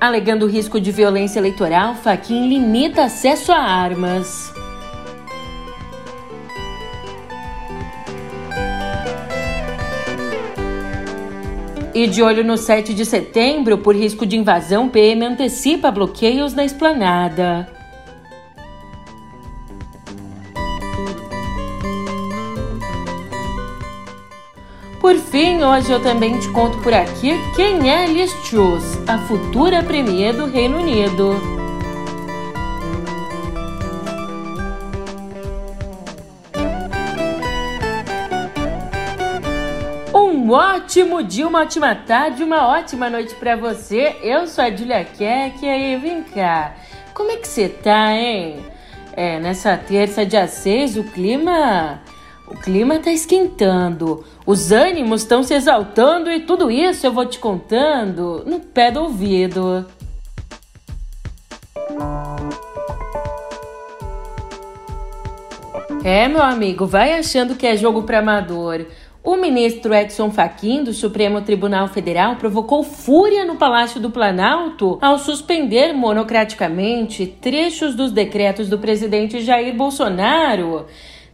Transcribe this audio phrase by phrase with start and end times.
[0.00, 4.50] Alegando risco de violência eleitoral, Faquin limita acesso a armas.
[11.94, 16.64] E de olho no 7 de setembro, por risco de invasão, PM antecipa bloqueios na
[16.64, 17.68] esplanada.
[25.00, 29.82] Por fim, hoje eu também te conto por aqui quem é Liz Truss, a futura
[29.82, 31.40] premier do Reino Unido.
[40.14, 44.16] Um ótimo dia, uma ótima tarde, uma ótima noite para você.
[44.22, 46.74] Eu sou a Julia Keck e aí, vem cá.
[47.14, 48.66] Como é que você tá, hein?
[49.14, 52.02] É, nessa terça, dia 6, o clima.
[52.50, 57.38] O clima tá esquentando, os ânimos estão se exaltando e tudo isso eu vou te
[57.38, 59.86] contando no pé do ouvido.
[66.02, 68.84] É, meu amigo, vai achando que é jogo para amador.
[69.22, 75.18] O ministro Edson Fachin do Supremo Tribunal Federal provocou fúria no Palácio do Planalto ao
[75.18, 80.86] suspender monocraticamente trechos dos decretos do presidente Jair Bolsonaro.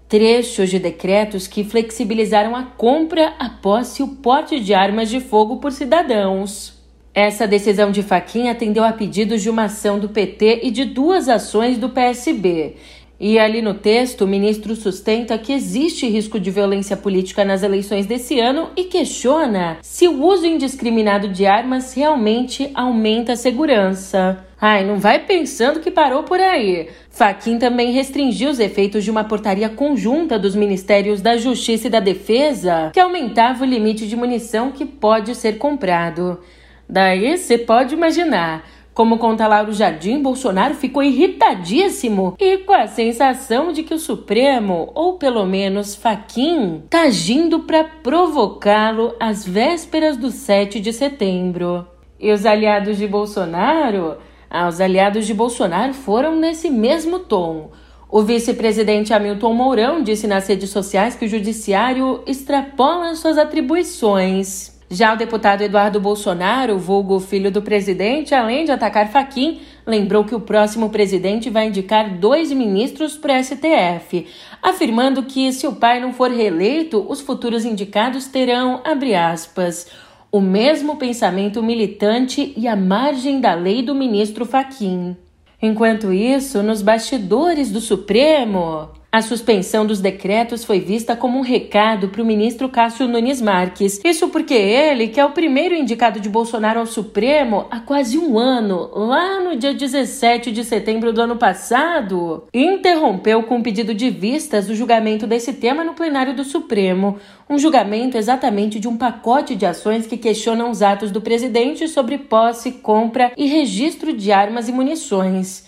[0.09, 5.19] Trechos de decretos que flexibilizaram a compra, a posse e o porte de armas de
[5.19, 6.75] fogo por cidadãos.
[7.13, 11.29] Essa decisão de Fachin atendeu a pedidos de uma ação do PT e de duas
[11.29, 12.77] ações do PSB.
[13.19, 18.07] E ali no texto, o ministro sustenta que existe risco de violência política nas eleições
[18.07, 24.46] desse ano e questiona se o uso indiscriminado de armas realmente aumenta a segurança.
[24.59, 26.89] Ai, não vai pensando que parou por aí.
[27.11, 32.01] Faquin também restringiu os efeitos de uma portaria conjunta dos Ministérios da Justiça e da
[32.01, 36.41] Defesa, que aumentava o limite de munição que pode ser comprado.
[36.89, 38.65] Daí você pode imaginar.
[38.95, 44.91] Como conta Lauro Jardim, Bolsonaro ficou irritadíssimo e com a sensação de que o Supremo,
[44.95, 51.87] ou pelo menos Faquin, tá agindo para provocá-lo às vésperas do 7 de setembro.
[52.19, 54.17] E os aliados de Bolsonaro?
[54.51, 57.71] Ah, os aliados de Bolsonaro foram nesse mesmo tom.
[58.09, 64.77] O vice-presidente Hamilton Mourão disse nas redes sociais que o judiciário extrapola suas atribuições.
[64.89, 70.35] Já o deputado Eduardo Bolsonaro, vulgo filho do presidente, além de atacar Faquim, lembrou que
[70.35, 74.29] o próximo presidente vai indicar dois ministros para o STF,
[74.63, 79.89] afirmando que se o pai não for reeleito, os futuros indicados terão, abre aspas,
[80.37, 85.17] o mesmo pensamento militante e a margem da lei do ministro Faquim.
[85.63, 92.11] Enquanto isso, nos bastidores do Supremo, a suspensão dos decretos foi vista como um recado
[92.11, 93.99] para o ministro Cássio Nunes Marques.
[94.05, 98.39] Isso porque ele, que é o primeiro indicado de Bolsonaro ao Supremo há quase um
[98.39, 104.11] ano, lá no dia 17 de setembro do ano passado, interrompeu com um pedido de
[104.11, 107.17] vistas o julgamento desse tema no plenário do Supremo.
[107.49, 112.19] Um julgamento exatamente de um pacote de ações que questionam os atos do presidente sobre
[112.19, 115.66] posse, compra e registro de armas e munições.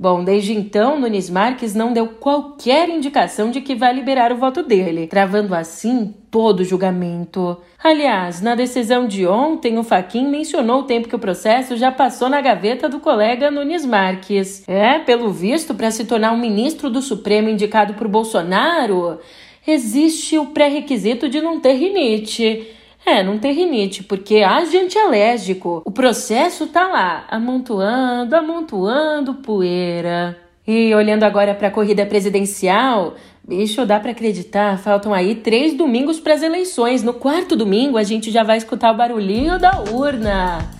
[0.00, 4.62] Bom, desde então, Nunes Marques não deu qualquer indicação de que vai liberar o voto
[4.62, 7.58] dele, travando assim todo o julgamento.
[7.84, 12.30] Aliás, na decisão de ontem, o Faquin mencionou o tempo que o processo já passou
[12.30, 14.66] na gaveta do colega Nunes Marques.
[14.66, 19.18] É, pelo visto, para se tornar um ministro do Supremo indicado por Bolsonaro,
[19.66, 22.66] existe o pré-requisito de não ter rinite.
[23.04, 25.82] É, não tem rinite, porque age antialérgico.
[25.84, 30.38] O processo tá lá, amontoando, amontoando poeira.
[30.66, 36.20] E olhando agora para a corrida presidencial, bicho, dá para acreditar, faltam aí três domingos
[36.20, 37.02] para as eleições.
[37.02, 40.70] No quarto domingo a gente já vai escutar o barulhinho da urna.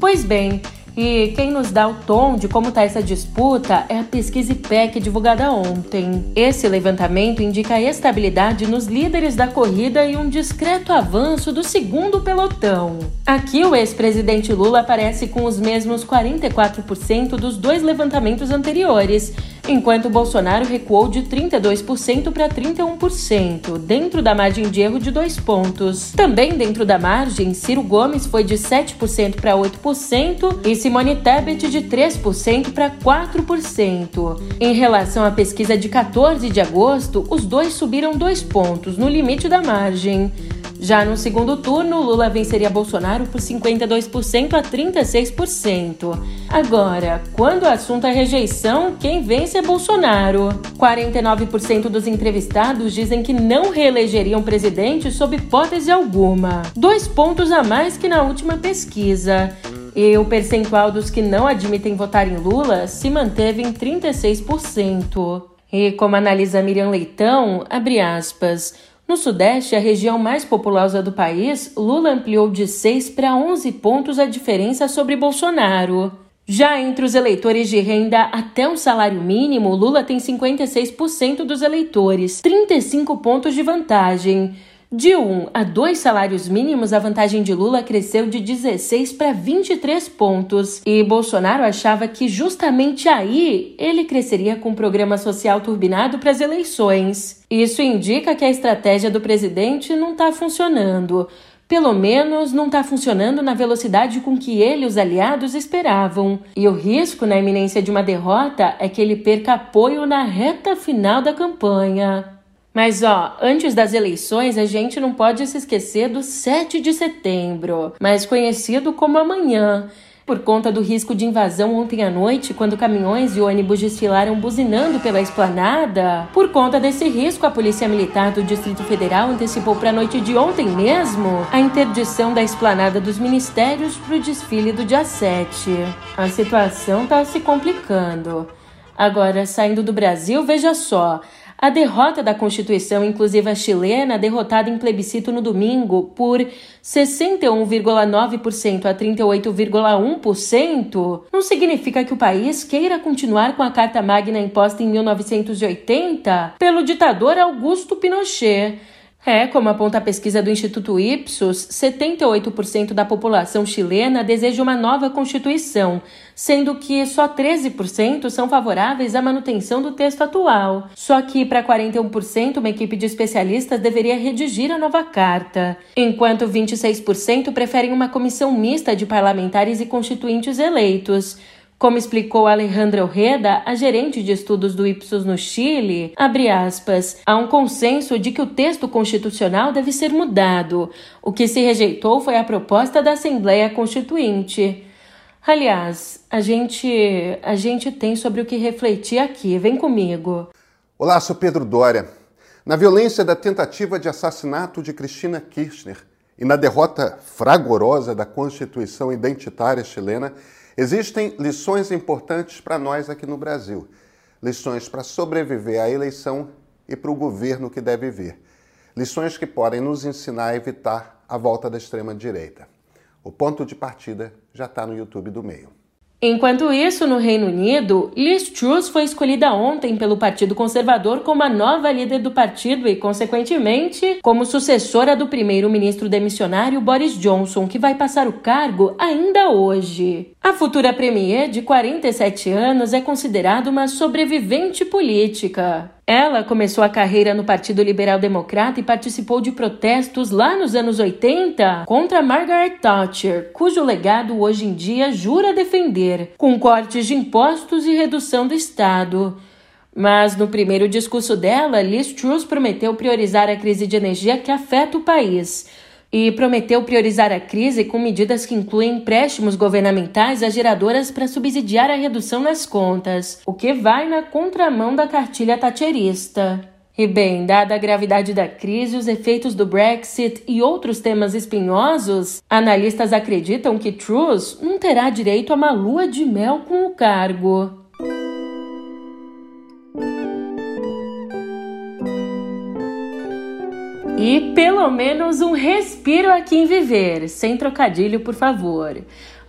[0.00, 0.60] Pois bem,
[1.00, 4.98] e quem nos dá o tom de como está essa disputa é a pesquisa IPEC
[4.98, 6.32] divulgada ontem.
[6.34, 12.20] Esse levantamento indica a estabilidade nos líderes da corrida e um discreto avanço do segundo
[12.20, 12.98] pelotão.
[13.28, 19.34] Aqui, o ex-presidente Lula aparece com os mesmos 44% dos dois levantamentos anteriores
[19.68, 26.12] enquanto Bolsonaro recuou de 32% para 31%, dentro da margem de erro de dois pontos.
[26.12, 31.82] Também dentro da margem, Ciro Gomes foi de 7% para 8% e Simone Tebet de
[31.82, 34.40] 3% para 4%.
[34.58, 39.48] Em relação à pesquisa de 14 de agosto, os dois subiram dois pontos, no limite
[39.48, 40.32] da margem.
[40.80, 46.18] Já no segundo turno, Lula venceria Bolsonaro por 52% a 36%.
[46.48, 50.48] Agora, quando o assunto é rejeição, quem vence é Bolsonaro.
[50.78, 56.62] 49% dos entrevistados dizem que não reelegeriam presidente sob hipótese alguma.
[56.76, 59.52] Dois pontos a mais que na última pesquisa.
[59.96, 65.42] E o percentual dos que não admitem votar em Lula se manteve em 36%.
[65.72, 68.74] E como analisa Miriam Leitão, abre aspas,
[69.08, 74.18] no Sudeste, a região mais populosa do país, Lula ampliou de 6 para 11 pontos
[74.18, 76.12] a diferença sobre Bolsonaro.
[76.46, 82.42] Já entre os eleitores de renda até um salário mínimo, Lula tem 56% dos eleitores,
[82.42, 84.54] 35 pontos de vantagem.
[84.90, 90.08] De um a dois salários mínimos, a vantagem de Lula cresceu de 16 para 23
[90.08, 90.80] pontos.
[90.86, 96.40] E Bolsonaro achava que justamente aí ele cresceria com um programa social turbinado para as
[96.40, 97.44] eleições.
[97.50, 101.28] Isso indica que a estratégia do presidente não está funcionando.
[101.68, 106.40] Pelo menos não está funcionando na velocidade com que ele e os aliados esperavam.
[106.56, 110.74] E o risco na iminência de uma derrota é que ele perca apoio na reta
[110.74, 112.37] final da campanha.
[112.72, 117.92] Mas ó, antes das eleições, a gente não pode se esquecer do 7 de setembro,
[118.00, 119.90] mais conhecido como amanhã.
[120.28, 125.00] Por conta do risco de invasão ontem à noite, quando caminhões e ônibus desfilaram buzinando
[125.00, 129.92] pela esplanada, por conta desse risco, a Polícia Militar do Distrito Federal antecipou para a
[129.92, 135.02] noite de ontem mesmo a interdição da esplanada dos ministérios para o desfile do dia
[135.02, 135.70] 7.
[136.14, 138.46] A situação está se complicando.
[138.98, 141.22] Agora, saindo do Brasil, veja só.
[141.60, 146.38] A derrota da Constituição Inclusiva Chilena, derrotada em plebiscito no domingo por
[146.84, 154.84] 61,9% a 38,1%, não significa que o país queira continuar com a Carta Magna imposta
[154.84, 158.78] em 1980 pelo ditador Augusto Pinochet.
[159.26, 165.10] É, como aponta a pesquisa do Instituto Ipsos, 78% da população chilena deseja uma nova
[165.10, 166.00] Constituição,
[166.34, 170.88] sendo que só 13% são favoráveis à manutenção do texto atual.
[170.94, 177.52] Só que, para 41%, uma equipe de especialistas deveria redigir a nova carta, enquanto 26%
[177.52, 181.36] preferem uma comissão mista de parlamentares e constituintes eleitos.
[181.78, 187.36] Como explicou Alejandra Orreda, a gerente de estudos do Ipsos no Chile, abre aspas, há
[187.36, 190.90] um consenso de que o texto constitucional deve ser mudado.
[191.22, 194.84] O que se rejeitou foi a proposta da Assembleia Constituinte.
[195.46, 199.56] Aliás, a gente, a gente tem sobre o que refletir aqui.
[199.56, 200.48] Vem comigo.
[200.98, 202.08] Olá, sou Pedro Dória.
[202.66, 205.98] Na violência da tentativa de assassinato de Cristina Kirchner
[206.36, 210.34] e na derrota fragorosa da Constituição Identitária chilena,
[210.80, 213.88] Existem lições importantes para nós aqui no Brasil.
[214.40, 216.50] Lições para sobreviver à eleição
[216.88, 218.38] e para o governo que deve vir.
[218.96, 222.68] Lições que podem nos ensinar a evitar a volta da extrema-direita.
[223.24, 225.76] O ponto de partida já está no YouTube do meio.
[226.20, 231.48] Enquanto isso, no Reino Unido, Liz Truss foi escolhida ontem pelo Partido Conservador como a
[231.48, 237.94] nova líder do partido e, consequentemente, como sucessora do primeiro-ministro demissionário Boris Johnson, que vai
[237.94, 240.32] passar o cargo ainda hoje.
[240.48, 245.90] A futura premier, de 47 anos, é considerada uma sobrevivente política.
[246.06, 250.98] Ela começou a carreira no Partido Liberal Democrata e participou de protestos lá nos anos
[250.98, 257.84] 80 contra Margaret Thatcher, cujo legado hoje em dia jura defender, com cortes de impostos
[257.84, 259.36] e redução do Estado.
[259.94, 264.96] Mas no primeiro discurso dela, Liz Truss prometeu priorizar a crise de energia que afeta
[264.96, 265.66] o país
[266.12, 271.90] e prometeu priorizar a crise com medidas que incluem empréstimos governamentais a geradoras para subsidiar
[271.90, 276.60] a redução nas contas, o que vai na contramão da cartilha tacherista.
[276.96, 282.42] E bem, dada a gravidade da crise, os efeitos do Brexit e outros temas espinhosos,
[282.50, 287.86] analistas acreditam que Truss não terá direito a uma lua de mel com o cargo.
[294.20, 298.96] E pelo menos um respiro aqui em viver, sem trocadilho, por favor.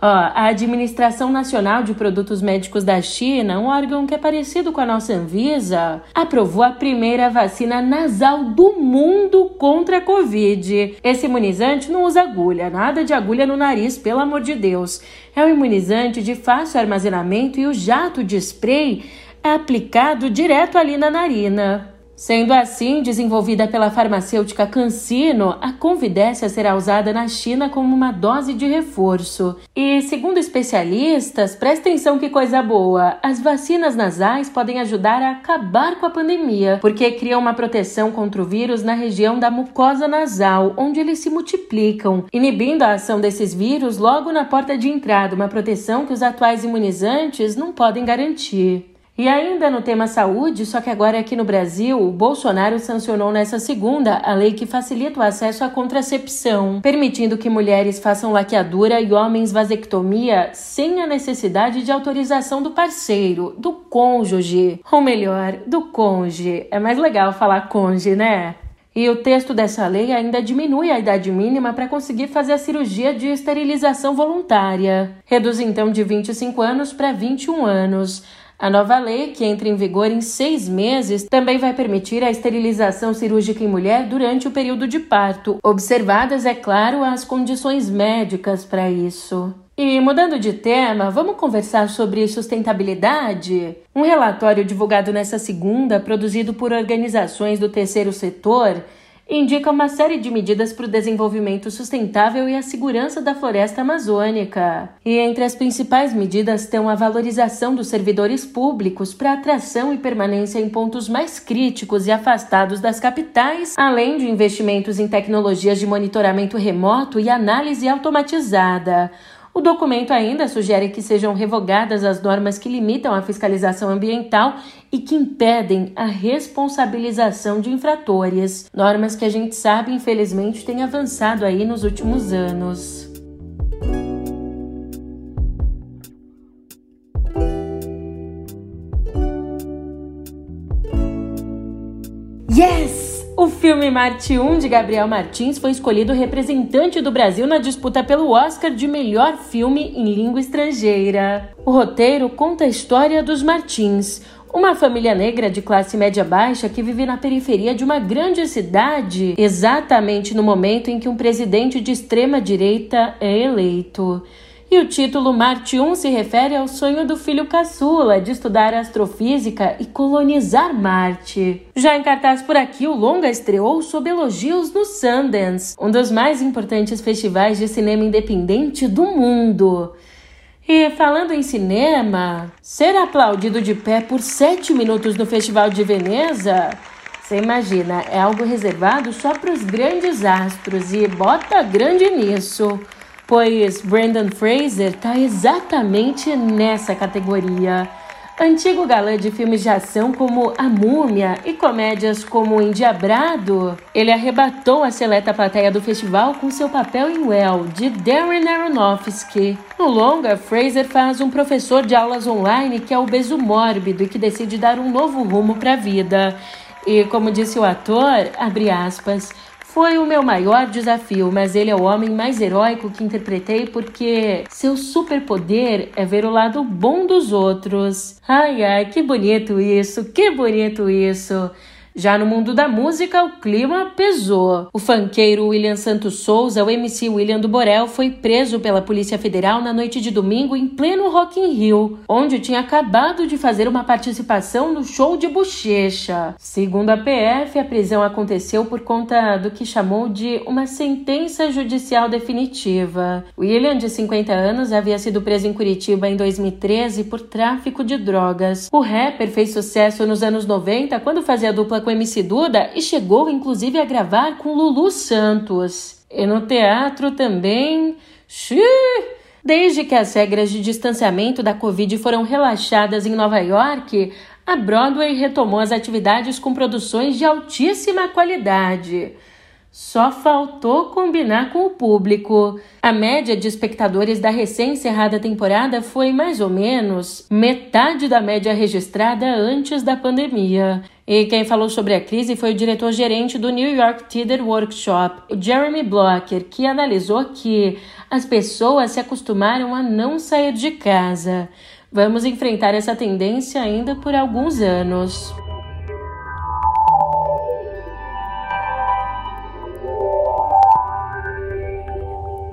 [0.00, 4.80] Ó, a Administração Nacional de Produtos Médicos da China, um órgão que é parecido com
[4.80, 10.96] a nossa Anvisa, aprovou a primeira vacina nasal do mundo contra a Covid.
[11.02, 15.02] Esse imunizante não usa agulha, nada de agulha no nariz, pelo amor de Deus.
[15.34, 19.04] É um imunizante de fácil armazenamento e o jato de spray
[19.42, 21.89] é aplicado direto ali na narina.
[22.20, 28.52] Sendo assim, desenvolvida pela farmacêutica CanSino, a Convidécia será usada na China como uma dose
[28.52, 29.56] de reforço.
[29.74, 35.98] E, segundo especialistas, presta atenção que coisa boa, as vacinas nasais podem ajudar a acabar
[35.98, 40.74] com a pandemia, porque criam uma proteção contra o vírus na região da mucosa nasal,
[40.76, 45.48] onde eles se multiplicam, inibindo a ação desses vírus logo na porta de entrada, uma
[45.48, 48.90] proteção que os atuais imunizantes não podem garantir.
[49.20, 53.58] E ainda no tema saúde, só que agora aqui no Brasil, o Bolsonaro sancionou nessa
[53.58, 59.12] segunda a lei que facilita o acesso à contracepção, permitindo que mulheres façam laqueadura e
[59.12, 64.80] homens vasectomia sem a necessidade de autorização do parceiro, do cônjuge.
[64.90, 66.66] Ou melhor, do cônjuge.
[66.70, 68.54] É mais legal falar cônjuge, né?
[68.96, 73.12] E o texto dessa lei ainda diminui a idade mínima para conseguir fazer a cirurgia
[73.12, 75.16] de esterilização voluntária.
[75.26, 78.24] Reduz então de 25 anos para 21 anos.
[78.60, 83.14] A nova lei, que entra em vigor em seis meses, também vai permitir a esterilização
[83.14, 88.90] cirúrgica em mulher durante o período de parto, observadas, é claro, as condições médicas para
[88.90, 89.54] isso.
[89.78, 93.78] E mudando de tema, vamos conversar sobre sustentabilidade?
[93.96, 98.84] Um relatório divulgado nessa segunda, produzido por organizações do terceiro setor,
[99.30, 104.90] indica uma série de medidas para o desenvolvimento sustentável e a segurança da floresta amazônica.
[105.04, 110.58] E entre as principais medidas estão a valorização dos servidores públicos para atração e permanência
[110.58, 116.56] em pontos mais críticos e afastados das capitais, além de investimentos em tecnologias de monitoramento
[116.56, 119.12] remoto e análise automatizada.
[119.52, 124.54] O documento ainda sugere que sejam revogadas as normas que limitam a fiscalização ambiental
[124.92, 131.44] e que impedem a responsabilização de infratores, normas que a gente sabe, infelizmente, têm avançado
[131.44, 133.09] aí nos últimos anos.
[143.40, 148.32] O filme Marte 1 de Gabriel Martins foi escolhido representante do Brasil na disputa pelo
[148.32, 151.50] Oscar de melhor filme em língua estrangeira.
[151.64, 154.20] O roteiro conta a história dos Martins,
[154.52, 159.34] uma família negra de classe média baixa que vive na periferia de uma grande cidade,
[159.38, 164.22] exatamente no momento em que um presidente de extrema direita é eleito.
[164.70, 169.74] E o título Marte 1 se refere ao sonho do filho caçula de estudar astrofísica
[169.80, 171.66] e colonizar Marte.
[171.74, 176.40] Já em cartaz por aqui, o longa estreou sob elogios no Sundance, um dos mais
[176.40, 179.92] importantes festivais de cinema independente do mundo.
[180.68, 186.70] E falando em cinema, ser aplaudido de pé por sete minutos no Festival de Veneza
[187.30, 192.80] você imagina, é algo reservado só para os grandes astros e bota grande nisso
[193.30, 197.88] pois Brandon Fraser está exatamente nessa categoria.
[198.40, 204.82] Antigo galã de filmes de ação como A Múmia e comédias como Endiabrado, ele arrebatou
[204.82, 209.56] a seleta plateia do festival com seu papel em Well, de Darren Aronofsky.
[209.78, 214.18] No longa, Fraser faz um professor de aulas online que é obeso mórbido e que
[214.18, 216.36] decide dar um novo rumo para a vida.
[216.84, 219.30] E como disse o ator, abre aspas,
[219.72, 224.44] foi o meu maior desafio, mas ele é o homem mais heróico que interpretei porque
[224.50, 228.20] seu superpoder é ver o lado bom dos outros.
[228.26, 231.50] Ai, ai, que bonito isso, que bonito isso.
[231.94, 234.68] Já no mundo da música, o clima pesou.
[234.72, 239.60] O fanqueiro William Santos Souza, o MC William do Borel, foi preso pela Polícia Federal
[239.60, 243.82] na noite de domingo em pleno Rock in Rio, onde tinha acabado de fazer uma
[243.82, 246.34] participação no show de bochecha.
[246.38, 252.08] Segundo a PF, a prisão aconteceu por conta do que chamou de uma sentença judicial
[252.08, 253.24] definitiva.
[253.36, 258.68] William, de 50 anos, havia sido preso em Curitiba em 2013 por tráfico de drogas.
[258.70, 263.30] O rapper fez sucesso nos anos 90 quando fazia dupla com MC Duda e chegou
[263.30, 266.04] inclusive a gravar com Lulu Santos.
[266.10, 267.96] E no teatro também.
[268.26, 269.20] Xiii!
[269.44, 274.12] Desde que as regras de distanciamento da Covid foram relaxadas em Nova York,
[274.46, 279.12] a Broadway retomou as atividades com produções de altíssima qualidade.
[279.70, 282.58] Só faltou combinar com o público.
[282.82, 289.26] A média de espectadores da recém-encerrada temporada foi mais ou menos metade da média registrada
[289.26, 290.82] antes da pandemia.
[291.10, 295.82] E quem falou sobre a crise foi o diretor-gerente do New York Theater Workshop, Jeremy
[295.82, 301.48] Blocker, que analisou que as pessoas se acostumaram a não sair de casa.
[301.90, 305.34] Vamos enfrentar essa tendência ainda por alguns anos.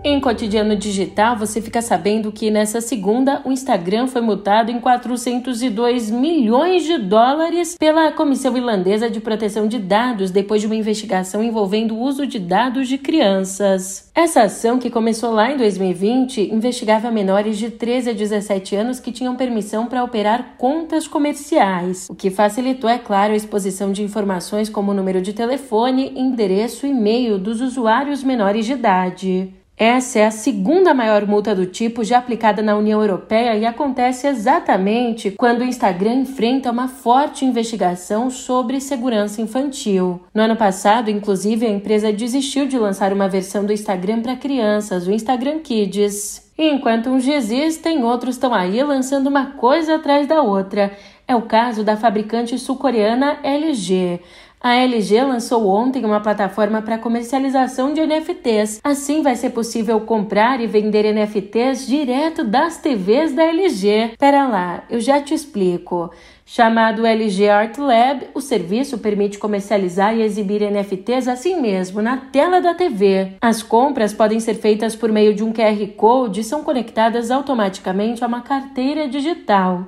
[0.09, 6.09] Em cotidiano digital, você fica sabendo que nessa segunda o Instagram foi multado em 402
[6.09, 11.93] milhões de dólares pela Comissão Irlandesa de Proteção de Dados depois de uma investigação envolvendo
[11.93, 14.09] o uso de dados de crianças.
[14.15, 19.11] Essa ação, que começou lá em 2020, investigava menores de 13 a 17 anos que
[19.11, 24.69] tinham permissão para operar contas comerciais, o que facilitou, é claro, a exposição de informações
[24.69, 29.53] como número de telefone, endereço e e-mail dos usuários menores de idade.
[29.79, 34.25] Essa é a segunda maior multa do tipo já aplicada na União Europeia e acontece
[34.25, 40.19] exatamente quando o Instagram enfrenta uma forte investigação sobre segurança infantil.
[40.33, 45.05] No ano passado, inclusive, a empresa desistiu de lançar uma versão do Instagram para crianças,
[45.05, 46.51] o Instagram Kids.
[46.57, 50.91] E enquanto uns existem, outros estão aí lançando uma coisa atrás da outra.
[51.27, 54.21] É o caso da fabricante sul-coreana LG.
[54.59, 58.81] A LG lançou ontem uma plataforma para comercialização de NFTs.
[58.83, 64.15] Assim vai ser possível comprar e vender NFTs direto das TVs da LG.
[64.17, 66.09] Pera lá, eu já te explico.
[66.43, 72.59] Chamado LG Art Lab, o serviço permite comercializar e exibir NFTs assim mesmo, na tela
[72.59, 73.33] da TV.
[73.39, 78.23] As compras podem ser feitas por meio de um QR Code e são conectadas automaticamente
[78.23, 79.87] a uma carteira digital.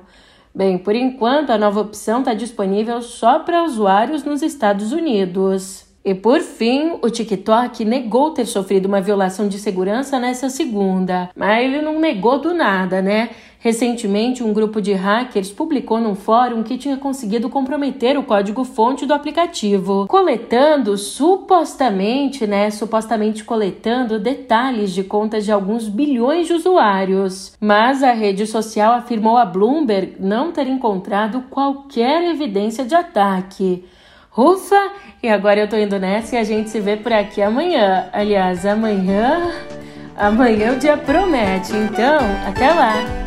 [0.54, 5.86] Bem, por enquanto a nova opção está disponível só para usuários nos Estados Unidos.
[6.04, 11.62] E por fim, o TikTok negou ter sofrido uma violação de segurança nessa segunda, mas
[11.62, 13.30] ele não negou do nada, né?
[13.62, 19.12] Recentemente, um grupo de hackers publicou num fórum que tinha conseguido comprometer o código-fonte do
[19.12, 27.54] aplicativo, coletando supostamente, né, supostamente coletando detalhes de contas de alguns bilhões de usuários.
[27.60, 33.84] Mas a rede social afirmou a Bloomberg não ter encontrado qualquer evidência de ataque.
[34.34, 34.90] Ufa!
[35.22, 38.08] E agora eu tô indo nessa e a gente se vê por aqui amanhã.
[38.10, 39.50] Aliás, amanhã.
[40.16, 43.19] Amanhã o dia promete, então até lá!